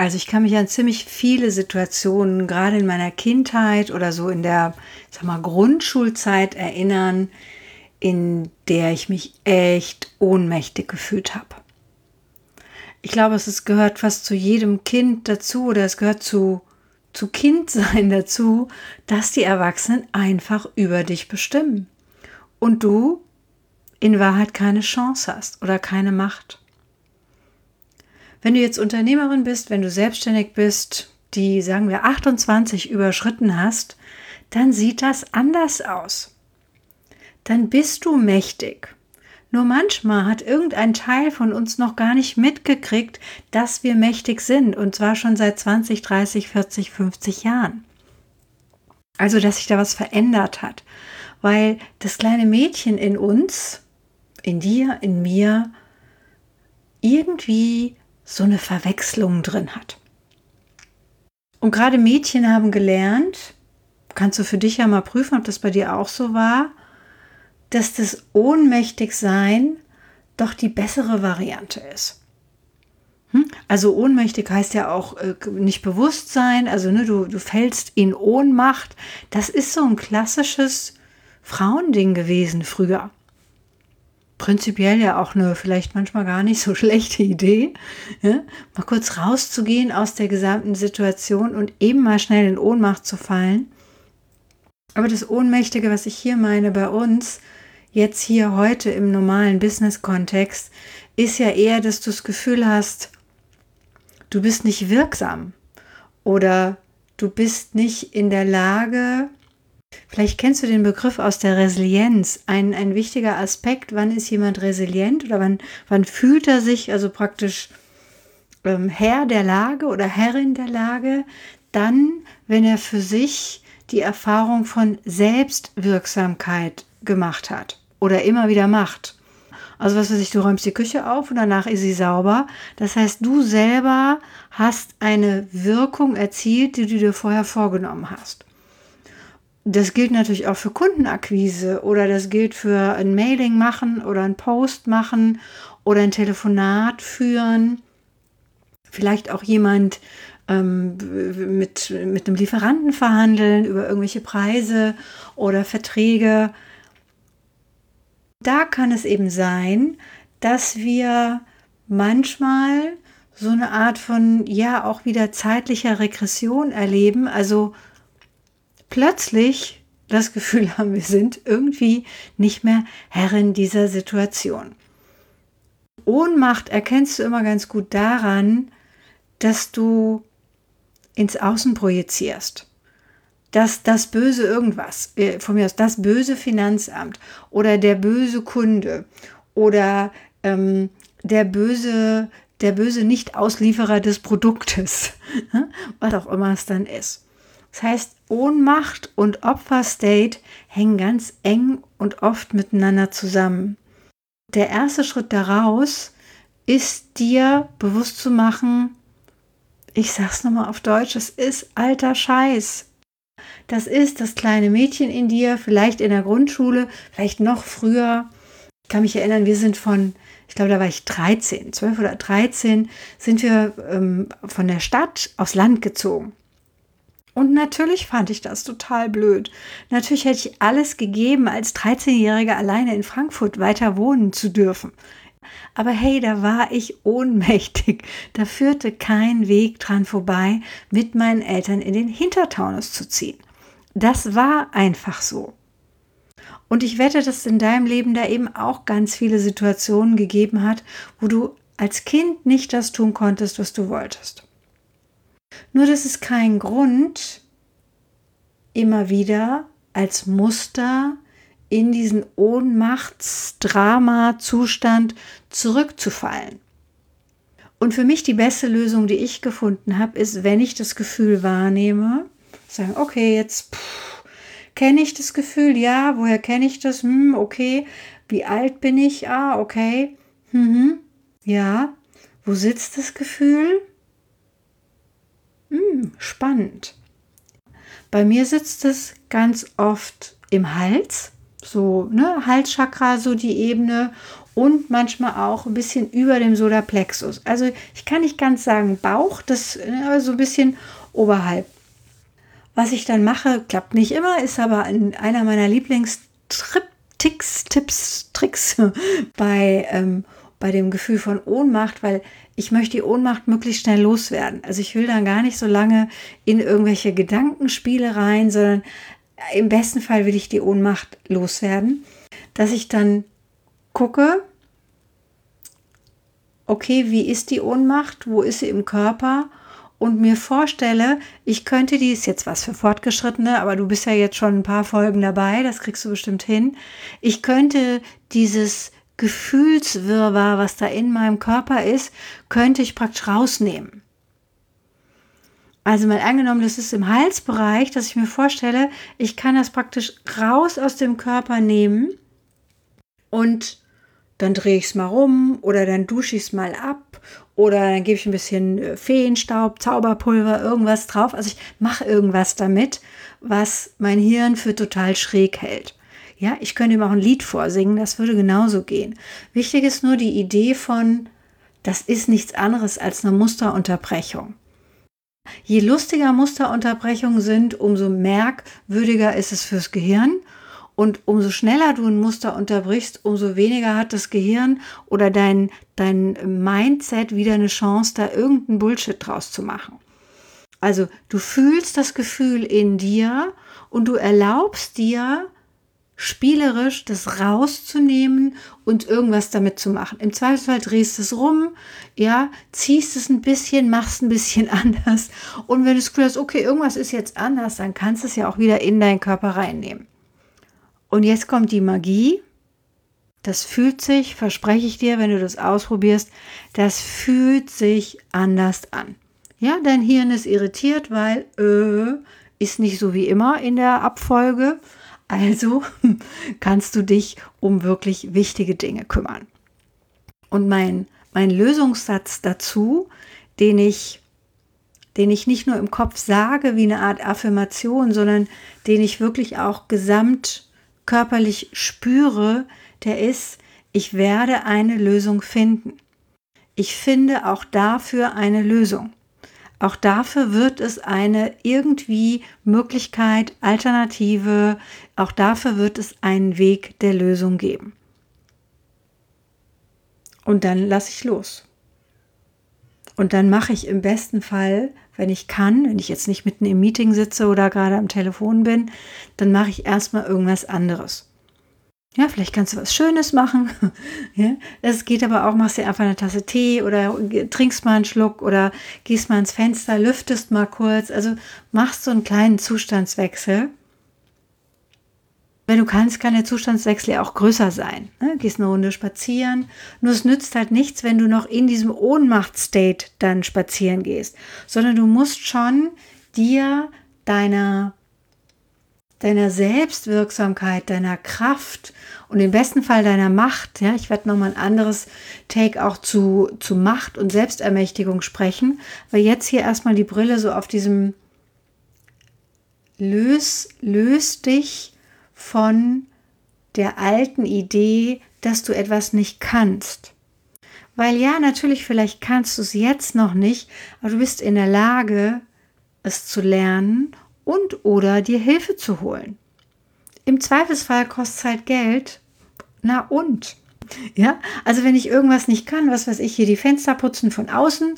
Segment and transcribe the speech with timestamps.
[0.00, 4.42] Also ich kann mich an ziemlich viele Situationen, gerade in meiner Kindheit oder so in
[4.42, 4.72] der
[5.10, 7.28] sag mal, Grundschulzeit erinnern,
[7.98, 11.54] in der ich mich echt ohnmächtig gefühlt habe.
[13.02, 16.62] Ich glaube, es gehört fast zu jedem Kind dazu oder es gehört zu,
[17.12, 18.68] zu Kindsein dazu,
[19.06, 21.88] dass die Erwachsenen einfach über dich bestimmen
[22.58, 23.20] und du
[24.00, 26.59] in Wahrheit keine Chance hast oder keine Macht.
[28.42, 33.96] Wenn du jetzt Unternehmerin bist, wenn du selbstständig bist, die, sagen wir, 28 überschritten hast,
[34.50, 36.34] dann sieht das anders aus.
[37.44, 38.94] Dann bist du mächtig.
[39.52, 43.18] Nur manchmal hat irgendein Teil von uns noch gar nicht mitgekriegt,
[43.50, 47.84] dass wir mächtig sind, und zwar schon seit 20, 30, 40, 50 Jahren.
[49.18, 50.84] Also, dass sich da was verändert hat,
[51.42, 53.82] weil das kleine Mädchen in uns,
[54.42, 55.70] in dir, in mir,
[57.00, 57.96] irgendwie
[58.30, 59.98] so eine Verwechslung drin hat.
[61.58, 63.54] Und gerade Mädchen haben gelernt,
[64.14, 66.70] kannst du für dich ja mal prüfen, ob das bei dir auch so war,
[67.70, 69.76] dass das Ohnmächtigsein
[70.36, 72.20] doch die bessere Variante ist.
[73.32, 73.46] Hm?
[73.66, 78.94] Also ohnmächtig heißt ja auch äh, nicht Bewusstsein, also ne, du, du fällst in Ohnmacht.
[79.30, 80.94] Das ist so ein klassisches
[81.42, 83.10] Frauending gewesen früher
[84.40, 87.74] prinzipiell ja auch eine vielleicht manchmal gar nicht so schlechte Idee,
[88.22, 88.40] ja?
[88.74, 93.70] mal kurz rauszugehen aus der gesamten Situation und eben mal schnell in Ohnmacht zu fallen.
[94.94, 97.40] Aber das Ohnmächtige, was ich hier meine bei uns,
[97.92, 100.70] jetzt hier heute im normalen Business-Kontext,
[101.16, 103.10] ist ja eher, dass du das Gefühl hast,
[104.30, 105.52] du bist nicht wirksam
[106.24, 106.78] oder
[107.18, 109.28] du bist nicht in der Lage,
[110.10, 112.40] Vielleicht kennst du den Begriff aus der Resilienz.
[112.46, 115.58] Ein, ein wichtiger Aspekt, wann ist jemand resilient oder wann,
[115.88, 117.68] wann fühlt er sich also praktisch
[118.64, 121.24] ähm, Herr der Lage oder Herrin der Lage?
[121.70, 122.10] Dann,
[122.48, 129.16] wenn er für sich die Erfahrung von Selbstwirksamkeit gemacht hat oder immer wieder macht.
[129.78, 132.48] Also was weiß ich, du räumst die Küche auf und danach ist sie sauber.
[132.76, 134.18] Das heißt, du selber
[134.50, 138.44] hast eine Wirkung erzielt, die du dir vorher vorgenommen hast.
[139.64, 144.34] Das gilt natürlich auch für Kundenakquise oder das gilt für ein Mailing machen oder ein
[144.34, 145.40] Post machen
[145.84, 147.82] oder ein Telefonat führen.
[148.90, 150.00] Vielleicht auch jemand
[150.48, 150.96] ähm,
[151.58, 154.94] mit, mit einem Lieferanten verhandeln über irgendwelche Preise
[155.36, 156.52] oder Verträge.
[158.42, 159.98] Da kann es eben sein,
[160.40, 161.42] dass wir
[161.86, 162.94] manchmal
[163.34, 167.28] so eine Art von, ja, auch wieder zeitlicher Regression erleben.
[167.28, 167.74] Also
[168.90, 172.04] plötzlich das Gefühl haben, wir sind irgendwie
[172.36, 174.74] nicht mehr Herrin dieser Situation.
[176.04, 178.70] Ohnmacht erkennst du immer ganz gut daran,
[179.38, 180.22] dass du
[181.14, 182.66] ins Außen projizierst.
[183.50, 187.18] Dass das böse irgendwas, äh, von mir aus das böse Finanzamt
[187.50, 189.04] oder der böse Kunde
[189.54, 190.12] oder
[190.42, 190.88] ähm,
[191.22, 192.30] der böse,
[192.60, 195.12] der böse Nicht-Auslieferer des Produktes,
[196.00, 197.24] was auch immer es dann ist.
[197.72, 200.38] Das heißt, Ohnmacht und Opferstate
[200.68, 203.76] hängen ganz eng und oft miteinander zusammen.
[204.54, 206.12] Der erste Schritt daraus
[206.66, 208.96] ist dir bewusst zu machen,
[209.94, 212.86] ich sag's nochmal auf Deutsch, es ist alter Scheiß.
[213.66, 218.26] Das ist das kleine Mädchen in dir, vielleicht in der Grundschule, vielleicht noch früher.
[218.84, 220.14] Ich kann mich erinnern, wir sind von,
[220.48, 225.30] ich glaube, da war ich 13, 12 oder 13, sind wir ähm, von der Stadt
[225.36, 226.32] aufs Land gezogen.
[227.34, 229.50] Und natürlich fand ich das total blöd.
[229.90, 234.92] Natürlich hätte ich alles gegeben, als 13-Jährige alleine in Frankfurt weiter wohnen zu dürfen.
[235.74, 238.02] Aber hey, da war ich ohnmächtig.
[238.32, 240.60] Da führte kein Weg dran vorbei,
[240.90, 243.38] mit meinen Eltern in den Hintertaunus zu ziehen.
[243.94, 245.54] Das war einfach so.
[246.68, 250.62] Und ich wette, dass es in deinem Leben da eben auch ganz viele Situationen gegeben
[250.62, 250.84] hat,
[251.20, 254.44] wo du als Kind nicht das tun konntest, was du wolltest.
[255.72, 257.42] Nur das ist kein Grund,
[258.72, 261.16] immer wieder als Muster
[261.68, 265.14] in diesen Ohnmachtsdrama-Zustand
[265.48, 266.58] zurückzufallen.
[267.78, 271.42] Und für mich die beste Lösung, die ich gefunden habe, ist, wenn ich das Gefühl
[271.42, 272.26] wahrnehme,
[272.68, 273.74] sagen, okay, jetzt
[274.74, 277.02] kenne ich das Gefühl, ja, woher kenne ich das?
[277.02, 277.86] Hm, okay,
[278.28, 279.28] wie alt bin ich?
[279.28, 280.16] Ah, okay.
[280.52, 280.98] Mhm.
[281.44, 281.94] Ja,
[282.44, 283.80] wo sitzt das Gefühl?
[285.70, 286.94] Hm, spannend.
[288.10, 291.32] Bei mir sitzt es ganz oft im Hals,
[291.62, 294.12] so, ne, Halschakra, so die Ebene
[294.54, 297.42] und manchmal auch ein bisschen über dem Solarplexus.
[297.44, 300.76] Also ich kann nicht ganz sagen Bauch, das ne, so ein bisschen
[301.12, 301.66] oberhalb.
[302.74, 308.76] Was ich dann mache, klappt nicht immer, ist aber einer meiner Lieblingstricks, Tipps, Tricks
[309.36, 310.24] bei, ähm,
[310.60, 312.22] bei dem Gefühl von Ohnmacht, weil
[312.54, 314.62] ich möchte die Ohnmacht möglichst schnell loswerden.
[314.62, 316.08] Also ich will dann gar nicht so lange
[316.44, 318.84] in irgendwelche Gedankenspiele rein, sondern
[319.54, 322.04] im besten Fall will ich die Ohnmacht loswerden,
[322.54, 323.24] dass ich dann
[323.94, 324.42] gucke,
[326.66, 329.48] okay, wie ist die Ohnmacht, wo ist sie im Körper
[329.98, 334.12] und mir vorstelle, ich könnte die, ist jetzt was für Fortgeschrittene, aber du bist ja
[334.12, 336.76] jetzt schon ein paar Folgen dabei, das kriegst du bestimmt hin.
[337.20, 338.00] Ich könnte
[338.32, 342.10] dieses Gefühlswirrwarr, was da in meinem Körper ist,
[342.48, 344.00] könnte ich praktisch rausnehmen.
[345.84, 348.88] Also mal angenommen, das ist im Halsbereich, dass ich mir vorstelle,
[349.18, 352.12] ich kann das praktisch raus aus dem Körper nehmen
[353.28, 353.82] und
[354.38, 357.20] dann drehe ich es mal rum oder dann dusche ich es mal ab
[357.56, 361.34] oder dann gebe ich ein bisschen äh, Feenstaub, Zauberpulver, irgendwas drauf.
[361.34, 363.02] Also ich mache irgendwas damit,
[363.42, 365.94] was mein Hirn für total schräg hält.
[366.40, 369.14] Ja, ich könnte ihm auch ein Lied vorsingen, das würde genauso gehen.
[369.52, 371.28] Wichtig ist nur die Idee von,
[371.82, 374.54] das ist nichts anderes als eine Musterunterbrechung.
[375.64, 380.36] Je lustiger Musterunterbrechungen sind, umso merkwürdiger ist es fürs Gehirn.
[380.94, 386.62] Und umso schneller du ein Muster unterbrichst, umso weniger hat das Gehirn oder dein, dein
[386.62, 389.98] Mindset wieder eine Chance, da irgendeinen Bullshit draus zu machen.
[390.80, 393.52] Also du fühlst das Gefühl in dir
[393.90, 395.46] und du erlaubst dir,
[396.20, 400.20] spielerisch das rauszunehmen und irgendwas damit zu machen.
[400.20, 401.70] Im Zweifelsfall drehst du es rum,
[402.14, 405.30] ja, ziehst es ein bisschen, machst ein bisschen anders.
[405.66, 408.50] Und wenn du das Gefühl okay, irgendwas ist jetzt anders, dann kannst du es ja
[408.50, 410.08] auch wieder in deinen Körper reinnehmen.
[411.08, 412.42] Und jetzt kommt die Magie.
[413.42, 416.28] Das fühlt sich, verspreche ich dir, wenn du das ausprobierst,
[416.74, 419.14] das fühlt sich anders an.
[419.58, 422.22] Ja, dein Hirn ist irritiert, weil äh,
[422.62, 424.80] ist nicht so wie immer in der Abfolge.
[425.30, 425.84] Also
[426.60, 429.46] kannst du dich um wirklich wichtige Dinge kümmern.
[430.48, 433.08] Und mein, mein Lösungssatz dazu,
[433.60, 434.20] den ich,
[435.16, 438.48] den ich nicht nur im Kopf sage wie eine Art Affirmation, sondern
[438.88, 440.68] den ich wirklich auch gesamt
[441.06, 442.66] körperlich spüre,
[443.04, 443.58] der ist,
[443.92, 445.94] ich werde eine Lösung finden.
[446.74, 449.12] Ich finde auch dafür eine Lösung.
[449.80, 454.78] Auch dafür wird es eine irgendwie Möglichkeit, Alternative,
[455.16, 457.94] auch dafür wird es einen Weg der Lösung geben.
[460.44, 461.66] Und dann lasse ich los.
[463.16, 466.66] Und dann mache ich im besten Fall, wenn ich kann, wenn ich jetzt nicht mitten
[466.66, 468.90] im Meeting sitze oder gerade am Telefon bin,
[469.38, 471.29] dann mache ich erstmal irgendwas anderes.
[472.16, 473.70] Ja, vielleicht kannst du was Schönes machen.
[474.34, 477.14] ja, das geht aber auch, machst dir einfach eine Tasse Tee oder
[477.50, 478.72] trinkst mal einen Schluck oder
[479.04, 481.12] gehst mal ins Fenster, lüftest mal kurz.
[481.12, 481.36] Also
[481.70, 483.70] machst so einen kleinen Zustandswechsel.
[485.68, 488.08] Wenn du kannst, kann der Zustandswechsel ja auch größer sein.
[488.20, 488.36] Ne?
[488.38, 489.66] Gehst eine Runde spazieren.
[490.00, 494.36] Nur es nützt halt nichts, wenn du noch in diesem Ohnmachtstate dann spazieren gehst,
[494.66, 495.90] sondern du musst schon
[496.34, 496.90] dir
[497.24, 497.94] deiner
[499.20, 501.92] deiner Selbstwirksamkeit, deiner Kraft
[502.28, 505.06] und im besten Fall deiner Macht, ja, ich werde nochmal ein anderes
[505.48, 510.52] Take auch zu, zu Macht und Selbstermächtigung sprechen, weil jetzt hier erstmal die Brille so
[510.52, 511.14] auf diesem
[512.98, 514.92] löst lös dich
[515.34, 516.06] von
[516.76, 520.12] der alten Idee, dass du etwas nicht kannst.
[520.96, 523.68] Weil ja, natürlich, vielleicht kannst du es jetzt noch nicht,
[524.00, 525.40] aber du bist in der Lage,
[526.02, 529.38] es zu lernen und oder dir Hilfe zu holen.
[530.24, 532.20] Im Zweifelsfall kostet es halt Geld.
[532.82, 533.56] Na und?
[534.14, 537.48] Ja, also wenn ich irgendwas nicht kann, was weiß ich, hier die Fenster putzen von
[537.48, 537.94] außen,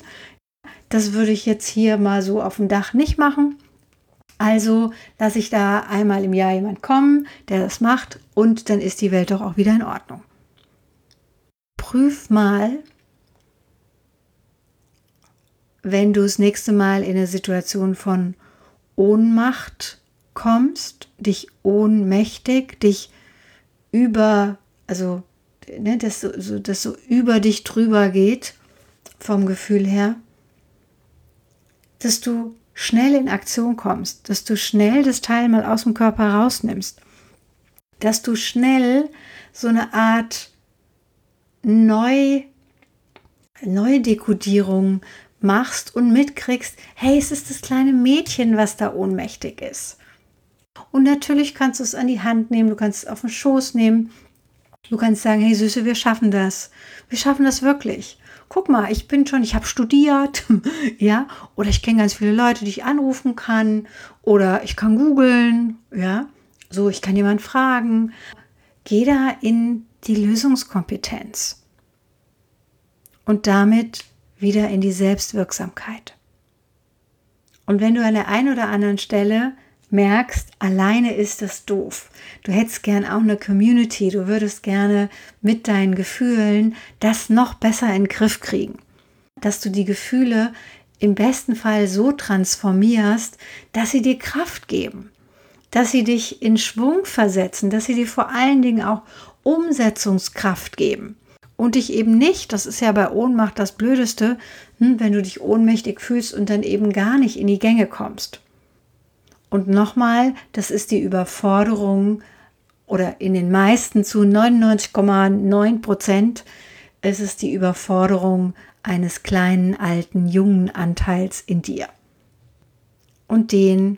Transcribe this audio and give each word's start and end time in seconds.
das 0.89 1.13
würde 1.13 1.31
ich 1.31 1.45
jetzt 1.45 1.67
hier 1.67 1.97
mal 1.97 2.21
so 2.21 2.41
auf 2.41 2.55
dem 2.57 2.67
Dach 2.67 2.93
nicht 2.93 3.17
machen. 3.17 3.57
Also 4.37 4.91
lasse 5.19 5.39
ich 5.39 5.49
da 5.49 5.81
einmal 5.81 6.23
im 6.23 6.33
Jahr 6.33 6.51
jemand 6.51 6.81
kommen, 6.81 7.27
der 7.49 7.59
das 7.59 7.81
macht 7.81 8.19
und 8.33 8.69
dann 8.69 8.81
ist 8.81 9.01
die 9.01 9.11
Welt 9.11 9.31
doch 9.31 9.41
auch 9.41 9.57
wieder 9.57 9.71
in 9.71 9.83
Ordnung. 9.83 10.23
Prüf 11.77 12.29
mal, 12.29 12.79
wenn 15.83 16.13
du 16.13 16.23
das 16.23 16.39
nächste 16.39 16.71
Mal 16.71 17.03
in 17.03 17.15
eine 17.15 17.27
Situation 17.27 17.95
von 17.95 18.35
Ohnmacht 18.95 19.99
kommst, 20.33 21.09
dich 21.17 21.47
ohnmächtig, 21.63 22.79
dich 22.79 23.11
über, 23.91 24.57
also 24.87 25.23
ne, 25.79 25.97
dass 25.97 26.21
so, 26.21 26.59
das 26.59 26.81
so 26.81 26.95
über 27.07 27.39
dich 27.39 27.63
drüber 27.63 28.09
geht, 28.09 28.55
vom 29.19 29.45
Gefühl 29.45 29.85
her, 29.85 30.15
dass 31.99 32.19
du 32.19 32.55
schnell 32.73 33.13
in 33.13 33.29
Aktion 33.29 33.77
kommst, 33.77 34.29
dass 34.29 34.43
du 34.43 34.57
schnell 34.57 35.03
das 35.03 35.21
Teil 35.21 35.47
mal 35.47 35.63
aus 35.65 35.83
dem 35.83 35.93
Körper 35.93 36.33
rausnimmst, 36.33 36.99
dass 37.99 38.21
du 38.21 38.35
schnell 38.35 39.09
so 39.53 39.67
eine 39.67 39.93
Art 39.93 40.49
Neu, 41.65 42.43
Neudekodierung 43.61 45.01
machst 45.43 45.95
und 45.95 46.11
mitkriegst, 46.11 46.77
hey, 46.95 47.17
es 47.17 47.31
ist 47.31 47.49
das 47.49 47.61
kleine 47.61 47.93
Mädchen, 47.93 48.57
was 48.57 48.77
da 48.77 48.93
ohnmächtig 48.93 49.61
ist. 49.61 49.97
Und 50.91 51.03
natürlich 51.03 51.53
kannst 51.53 51.79
du 51.79 51.83
es 51.83 51.95
an 51.95 52.07
die 52.07 52.21
Hand 52.21 52.51
nehmen, 52.51 52.69
du 52.69 52.75
kannst 52.75 53.03
es 53.03 53.09
auf 53.09 53.21
den 53.21 53.29
Schoß 53.29 53.73
nehmen, 53.73 54.11
du 54.89 54.97
kannst 54.97 55.21
sagen, 55.21 55.41
hey 55.41 55.53
Süße, 55.53 55.85
wir 55.85 55.95
schaffen 55.95 56.31
das. 56.31 56.71
Wir 57.09 57.17
schaffen 57.17 57.45
das 57.45 57.61
wirklich. 57.61 58.19
Guck 58.49 58.69
mal, 58.69 58.91
ich 58.91 59.07
bin 59.07 59.25
schon, 59.25 59.43
ich 59.43 59.55
habe 59.55 59.65
studiert, 59.65 60.45
ja, 60.97 61.27
oder 61.55 61.69
ich 61.69 61.81
kenne 61.81 61.99
ganz 61.99 62.13
viele 62.13 62.33
Leute, 62.33 62.65
die 62.65 62.71
ich 62.71 62.83
anrufen 62.83 63.35
kann, 63.35 63.87
oder 64.21 64.63
ich 64.63 64.75
kann 64.75 64.97
googeln, 64.97 65.77
ja, 65.95 66.27
so, 66.69 66.89
ich 66.89 67.01
kann 67.01 67.15
jemanden 67.15 67.43
fragen. 67.43 68.13
Geh 68.83 69.05
da 69.05 69.35
in 69.41 69.85
die 70.05 70.15
Lösungskompetenz 70.15 71.63
und 73.25 73.47
damit 73.47 74.05
wieder 74.43 74.69
in 74.69 74.81
die 74.81 74.91
Selbstwirksamkeit. 74.91 76.15
Und 77.65 77.81
wenn 77.81 77.95
du 77.95 78.05
an 78.05 78.13
der 78.13 78.27
einen 78.27 78.53
oder 78.53 78.67
anderen 78.67 78.99
Stelle 78.99 79.53
merkst, 79.89 80.49
alleine 80.59 81.15
ist 81.15 81.41
das 81.41 81.65
doof. 81.65 82.09
Du 82.43 82.51
hättest 82.51 82.83
gern 82.83 83.05
auch 83.05 83.21
eine 83.21 83.37
Community, 83.37 84.09
du 84.09 84.27
würdest 84.27 84.63
gerne 84.63 85.09
mit 85.41 85.67
deinen 85.67 85.95
Gefühlen 85.95 86.75
das 86.99 87.29
noch 87.29 87.55
besser 87.55 87.87
in 87.87 88.03
den 88.03 88.07
Griff 88.09 88.39
kriegen. 88.39 88.79
Dass 89.39 89.61
du 89.61 89.69
die 89.69 89.85
Gefühle 89.85 90.53
im 90.99 91.15
besten 91.15 91.55
Fall 91.55 91.87
so 91.87 92.11
transformierst, 92.11 93.37
dass 93.71 93.91
sie 93.91 94.01
dir 94.01 94.17
Kraft 94.19 94.67
geben, 94.67 95.11
dass 95.71 95.91
sie 95.91 96.03
dich 96.03 96.41
in 96.41 96.57
Schwung 96.57 97.05
versetzen, 97.05 97.69
dass 97.69 97.85
sie 97.85 97.95
dir 97.95 98.07
vor 98.07 98.29
allen 98.29 98.61
Dingen 98.61 98.83
auch 98.83 99.03
Umsetzungskraft 99.43 100.77
geben 100.77 101.17
und 101.55 101.75
dich 101.75 101.93
eben 101.93 102.17
nicht, 102.17 102.51
das 102.53 102.65
ist 102.65 102.81
ja 102.81 102.91
bei 102.91 103.09
Ohnmacht 103.09 103.59
das 103.59 103.73
Blödeste, 103.73 104.37
hm, 104.79 104.99
wenn 104.99 105.13
du 105.13 105.21
dich 105.21 105.41
ohnmächtig 105.41 106.01
fühlst 106.01 106.33
und 106.33 106.49
dann 106.49 106.63
eben 106.63 106.91
gar 106.91 107.17
nicht 107.17 107.39
in 107.39 107.47
die 107.47 107.59
Gänge 107.59 107.87
kommst. 107.87 108.41
Und 109.49 109.67
nochmal, 109.67 110.33
das 110.51 110.71
ist 110.71 110.91
die 110.91 110.99
Überforderung 110.99 112.23
oder 112.87 113.21
in 113.21 113.33
den 113.33 113.51
meisten 113.51 114.03
zu 114.03 114.23
99,9 114.23 115.81
Prozent 115.81 116.43
ist 117.01 117.19
es 117.19 117.35
die 117.35 117.53
Überforderung 117.53 118.53
eines 118.81 119.23
kleinen, 119.23 119.79
alten, 119.79 120.27
jungen 120.27 120.69
Anteils 120.69 121.41
in 121.41 121.61
dir. 121.61 121.87
Und 123.27 123.51
den 123.51 123.97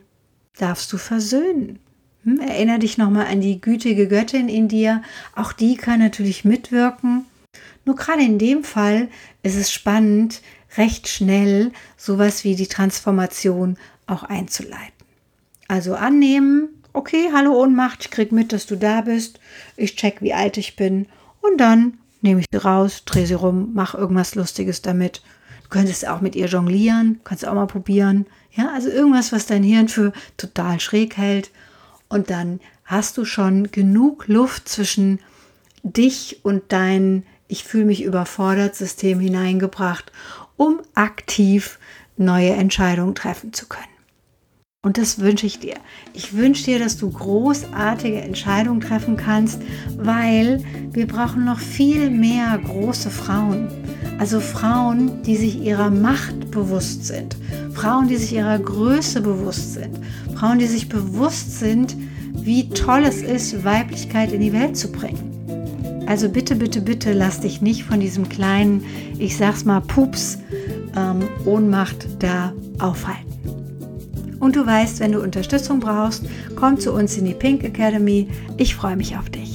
darfst 0.58 0.92
du 0.92 0.98
versöhnen. 0.98 1.78
Hm, 2.24 2.40
erinnere 2.40 2.78
dich 2.78 2.98
nochmal 2.98 3.26
an 3.26 3.40
die 3.40 3.60
gütige 3.60 4.08
Göttin 4.08 4.48
in 4.48 4.68
dir. 4.68 5.02
Auch 5.34 5.52
die 5.52 5.76
kann 5.76 6.00
natürlich 6.00 6.44
mitwirken. 6.44 7.24
Nur 7.86 7.94
gerade 7.94 8.22
in 8.22 8.38
dem 8.38 8.64
Fall 8.64 9.08
ist 9.42 9.56
es 9.56 9.72
spannend, 9.72 10.42
recht 10.76 11.08
schnell 11.08 11.72
sowas 11.96 12.42
wie 12.42 12.56
die 12.56 12.66
Transformation 12.66 13.78
auch 14.06 14.24
einzuleiten. 14.24 14.92
Also 15.68 15.94
annehmen, 15.94 16.68
okay, 16.92 17.30
hallo 17.32 17.52
Ohnmacht, 17.52 18.02
ich 18.02 18.10
krieg 18.10 18.32
mit, 18.32 18.52
dass 18.52 18.66
du 18.66 18.76
da 18.76 19.02
bist, 19.02 19.38
ich 19.76 19.94
check, 19.94 20.20
wie 20.20 20.34
alt 20.34 20.56
ich 20.58 20.74
bin 20.74 21.06
und 21.40 21.58
dann 21.58 21.98
nehme 22.22 22.40
ich 22.40 22.46
sie 22.50 22.58
raus, 22.58 23.04
drehe 23.06 23.26
sie 23.26 23.34
rum, 23.34 23.70
mach 23.74 23.94
irgendwas 23.94 24.34
Lustiges 24.34 24.82
damit. 24.82 25.22
Du 25.62 25.68
könntest 25.68 26.08
auch 26.08 26.20
mit 26.20 26.34
ihr 26.34 26.46
jonglieren, 26.46 27.20
kannst 27.22 27.46
auch 27.46 27.54
mal 27.54 27.66
probieren. 27.66 28.26
Ja, 28.52 28.72
also 28.72 28.88
irgendwas, 28.88 29.32
was 29.32 29.46
dein 29.46 29.62
Hirn 29.62 29.88
für 29.88 30.12
total 30.36 30.80
schräg 30.80 31.16
hält 31.16 31.50
und 32.08 32.30
dann 32.30 32.60
hast 32.84 33.16
du 33.16 33.24
schon 33.24 33.70
genug 33.70 34.26
Luft 34.26 34.68
zwischen 34.68 35.20
dich 35.84 36.40
und 36.44 36.64
dein 36.68 37.24
Ich 37.48 37.64
fühle 37.64 37.84
mich 37.84 38.02
überfordert 38.02 38.74
System 38.74 39.20
hineingebracht, 39.20 40.10
um 40.56 40.80
aktiv 40.94 41.78
neue 42.16 42.50
Entscheidungen 42.50 43.14
treffen 43.14 43.52
zu 43.52 43.66
können. 43.66 43.84
Und 44.86 44.98
das 44.98 45.18
wünsche 45.18 45.46
ich 45.46 45.58
dir. 45.58 45.74
Ich 46.12 46.36
wünsche 46.36 46.64
dir, 46.64 46.78
dass 46.78 46.96
du 46.96 47.10
großartige 47.10 48.20
Entscheidungen 48.20 48.80
treffen 48.80 49.16
kannst, 49.16 49.60
weil 49.96 50.62
wir 50.92 51.08
brauchen 51.08 51.44
noch 51.44 51.58
viel 51.58 52.08
mehr 52.08 52.56
große 52.56 53.10
Frauen. 53.10 53.66
Also 54.18 54.38
Frauen, 54.38 55.22
die 55.24 55.36
sich 55.36 55.60
ihrer 55.60 55.90
Macht 55.90 56.52
bewusst 56.52 57.04
sind. 57.04 57.36
Frauen, 57.74 58.06
die 58.06 58.16
sich 58.16 58.32
ihrer 58.32 58.60
Größe 58.60 59.22
bewusst 59.22 59.74
sind. 59.74 59.98
Frauen, 60.36 60.60
die 60.60 60.66
sich 60.66 60.88
bewusst 60.88 61.58
sind, 61.58 61.96
wie 62.34 62.68
toll 62.68 63.02
es 63.04 63.22
ist, 63.22 63.64
Weiblichkeit 63.64 64.30
in 64.30 64.40
die 64.40 64.52
Welt 64.52 64.76
zu 64.76 64.92
bringen. 64.92 65.25
Also 66.06 66.28
bitte, 66.28 66.54
bitte, 66.54 66.80
bitte 66.80 67.12
lass 67.12 67.40
dich 67.40 67.60
nicht 67.60 67.84
von 67.84 68.00
diesem 68.00 68.28
kleinen, 68.28 68.84
ich 69.18 69.36
sag's 69.36 69.64
mal, 69.64 69.80
Pups, 69.80 70.38
ähm, 70.96 71.28
Ohnmacht 71.44 72.06
da 72.20 72.52
aufhalten. 72.78 73.26
Und 74.38 74.54
du 74.54 74.66
weißt, 74.66 75.00
wenn 75.00 75.12
du 75.12 75.20
Unterstützung 75.20 75.80
brauchst, 75.80 76.24
komm 76.54 76.78
zu 76.78 76.92
uns 76.92 77.16
in 77.16 77.24
die 77.24 77.34
Pink 77.34 77.64
Academy. 77.64 78.28
Ich 78.56 78.74
freue 78.74 78.96
mich 78.96 79.16
auf 79.16 79.30
dich. 79.30 79.45